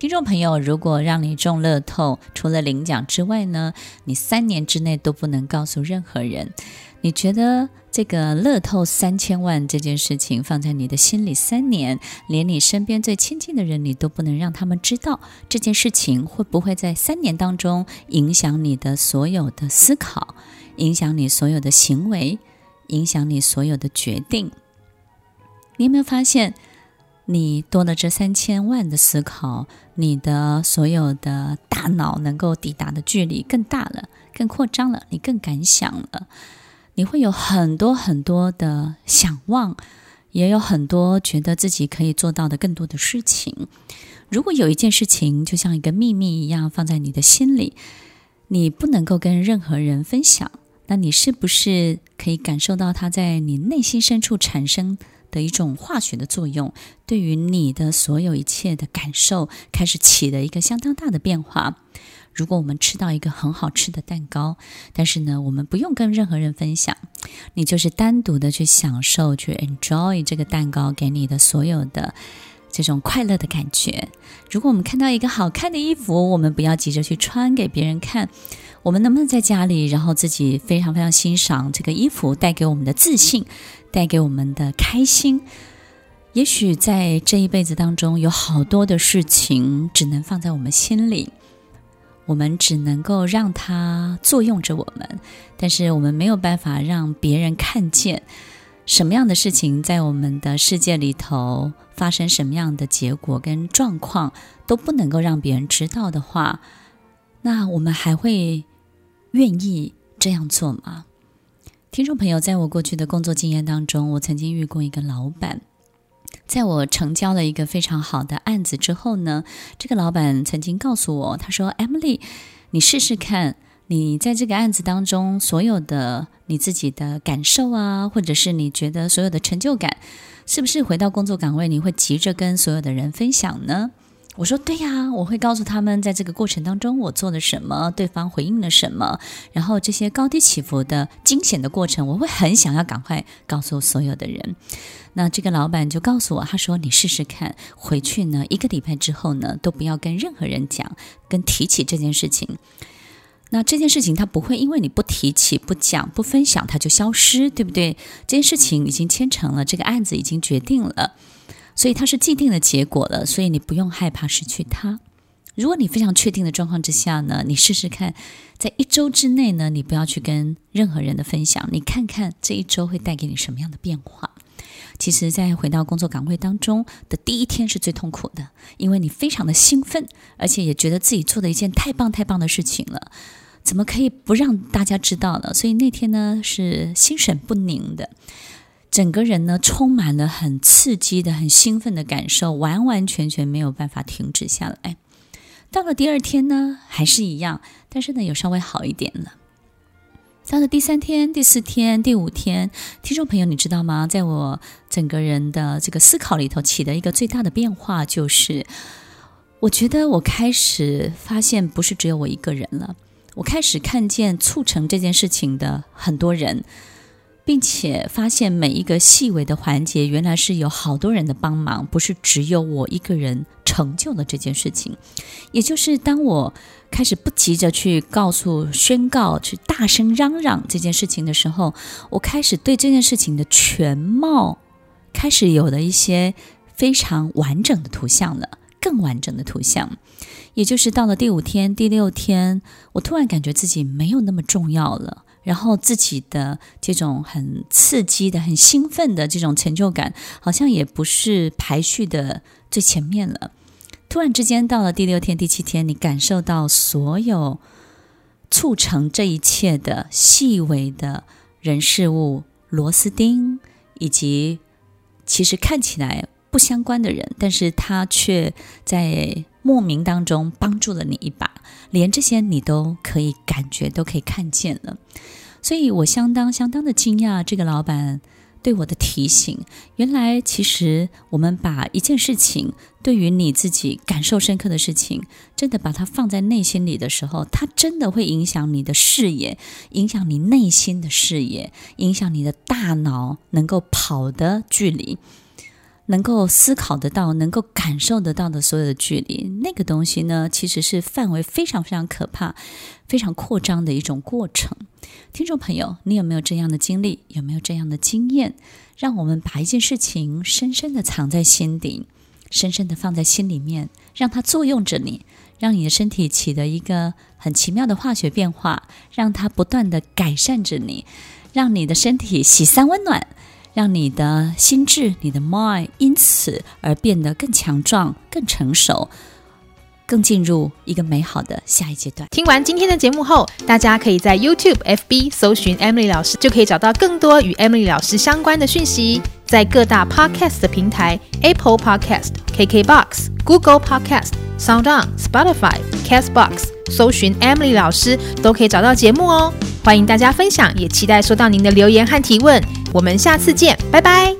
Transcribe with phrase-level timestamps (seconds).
[0.00, 6.54] 听众朋友，如果让你中乐透，除了领奖之外呢，你三年之内都不能告诉任何人。
[7.02, 12.00] 你觉得这个乐透三千万这件事情放在你的心里三年，
[12.30, 20.34] 连你身边最亲近的人，你都不能让他们知道这件事情，会不会在三年当中影响你的所有的思考？
[20.76, 22.38] 影响你所有的行为，
[22.86, 24.50] 影响你所有的决定。
[25.76, 26.54] 你有没有发现，
[27.30, 36.26] 你多了这三千万的思考，你的所有的大脑能够抵达的距离更大了，更扩张了，你更敢想了。
[36.94, 39.76] 你会有很多很多的想望，
[40.32, 43.68] 也有很多觉得自己可以做到的更多的事情。
[44.28, 47.74] 如果有一件事情就像一个秘密一样放在你的心里，
[48.48, 50.50] 你不能够跟任何人分享。
[50.88, 54.98] 那你是不是可以感受到它在你内心深处产生
[55.30, 56.72] 的一种化学的作用？
[57.06, 61.76] 对于你的所有一切的感受，开始起了一个相当大的变化。
[62.32, 64.56] 如果我们吃到一个很好吃的蛋糕，
[64.92, 66.96] 但是呢，我们不用跟任何人分享，
[67.54, 72.14] 你就是单独的去享受、去 enjoy 这个蛋糕给你的所有的
[72.70, 74.08] 这种快乐的感觉。
[74.50, 78.28] 如果我们看到一个好看的衣服，我们不要急着去穿给别人看。
[78.82, 83.44] 我们能不能在家里，然后自己非常非常欣赏这个衣服带给我们的自信，
[83.90, 85.42] 带给我们的开心？
[86.32, 91.28] 也许在这一辈子当中，有好多的事情只能放在我们心里，
[92.24, 95.20] 我们只能够让它作用着我们，
[95.58, 98.22] 但是我们没有办法让别人看见
[98.90, 104.32] 什么样的事情在我们的世界里头发生，什么样的结果跟状况
[104.66, 106.60] 都不能够让别人知道的话，
[107.42, 108.64] 那我们还会
[109.30, 111.04] 愿意这样做吗？
[111.92, 115.60] 听众朋友，在我过去的工作经验当中，我曾经遇过一个老板，
[116.48, 119.44] 在我成交了一个非常好的案子之后呢，
[119.78, 122.20] 这个老板曾经告诉我，他说：“Emily，
[122.72, 123.54] 你试试看，
[123.90, 129.96] 你在这个案子当中所有的你自己的感受啊，或者是你觉得所有的成就感，
[130.46, 133.90] 是不是回到工作岗位你会急着跟所有的人分享呢？”
[134.38, 139.18] 我说对呀，我会告诉他们，在这个过程当中我做了什么，对方回应了什么，
[139.50, 144.54] 然后这些高低起伏的惊险的过程，我会很想要赶快告诉所有的人。
[145.14, 150.96] 那这个老板就告诉我，他说：“你试试看，回去呢，一个礼拜之后呢，都不要跟任何人讲，
[151.28, 152.56] 跟提起这件事情。
[153.50, 157.96] 那这件事情他不会因为你不提起、不讲、不分享，它就消失，对不对？
[158.26, 161.14] 这件事情已经签成了，这个案子已经决定了。”
[161.76, 165.00] 所以它是既定的结果了，所以你不用害怕失去它。
[165.54, 168.14] 如果你非常确定的状况之下呢，你试试看，
[168.56, 174.29] 在一周之内呢，你不要去跟任何人的分享，你看看这一周会带给你什么样的变化。
[175.00, 180.06] 其实，在回到工作岗位当中的第一天是最痛苦的，因为你非常的兴奋，
[180.36, 183.10] 而且也觉得自己做了一件太棒太棒的事情了，
[183.62, 185.54] 怎么可以不让大家知道呢？
[185.54, 188.10] 所以那天呢，是心神不宁的。
[188.90, 194.96] 整个人呢，充满了很刺激的、很兴奋的感受，完完全全没有办法停止下来。
[195.70, 199.36] 到了第二天呢，还是一样，但是呢，有稍微好一点了。
[200.50, 202.72] 到了第三天、第四天、第五天，
[203.02, 204.08] 听众朋友，你知道吗？
[204.08, 208.66] 在我整个人的这个思考里头，起的一个最大的变化，就是
[209.60, 212.96] 我觉得我开始发现，不是只有我一个人了，
[213.36, 216.64] 我开始看见促成这件事情的很多人。
[217.50, 224.96] 并且发现每一个细微的环节，原来是有好多人的帮忙，不是只有我一个人成就了这件事情。
[225.50, 226.54] 也就是当我
[226.92, 231.74] 开始不急着去告诉、宣告、去大声嚷嚷这件事情的时候，
[232.10, 234.58] 我开始对这件事情的全貌
[235.12, 236.34] 开始有了一些
[236.76, 238.48] 非常完整的图像了，
[238.80, 239.98] 更完整的图像。
[240.54, 242.62] 也就是到了第五天、第六天，
[242.92, 245.24] 我突然感觉自己没有那么重要了。
[245.42, 253.52] 然后自己的这种很刺激的、很兴奋的这种成就感，好像也不是排序的最前面了。
[254.08, 257.58] 突然之间，到了第六天、第七天，你感受到所有
[258.50, 261.24] 促成这一切的细微的
[261.60, 263.60] 人事物，螺丝钉，
[264.00, 264.58] 以及
[265.24, 268.52] 其实看起来不相关的人，但是他却
[268.84, 271.50] 在莫名当中帮助了你一把，
[271.90, 274.96] 连这些你都可以感觉，都可以看见了。
[275.62, 278.20] 所以我相当相当的惊讶，这个老板。
[278.62, 279.58] 对我的提醒，
[279.96, 285.22] 原来其实我们把一件事情，对于你自己感受深刻的事情，
[285.56, 289.56] 真的把它放在内心里的时候，它真的会影响你的视野，
[289.92, 295.16] 影响你内心的视野，影响你的大脑能够跑的距离，
[296.10, 299.48] 能够思考得到、能够感受得到的所有的距离。
[299.62, 302.56] 那个东西呢，其实是范围非常非常可怕、
[303.08, 304.76] 非常扩张的一种过程。
[305.32, 307.20] 听众朋友，你有没有这样的经历？
[307.28, 308.54] 有没有这样的经验？
[308.96, 312.06] 让我们把一件事情深深的藏在心底，
[312.50, 315.24] 深深的放在心里面，让它作用着你，
[315.60, 318.82] 让你的身体起的一个很奇妙的化学变化，
[319.14, 321.06] 让它不断的改善着你，
[321.52, 323.28] 让你的身体喜三温暖，
[323.74, 329.08] 让你的心智、你的 mind 因此而变得更强壮、更成熟。
[330.06, 332.28] 更进入一个美好的下一阶段。
[332.32, 339.22] 听完今天的节目后，大家可以在 YouTube、FB 搜寻 Emily 老师，就可以找到更多与 Emily 老师相关的讯息。
[339.46, 349.52] 在各大 Podcast 的平台，Apple Podcast、KKBox、Google Podcast、SoundOn、Spotify、Castbox 搜寻 Emily 老师，都可以找到节目哦。
[349.84, 352.60] 欢迎大家分享，也期待收到您的留言和提问。
[352.92, 354.34] 我们下次见，拜拜。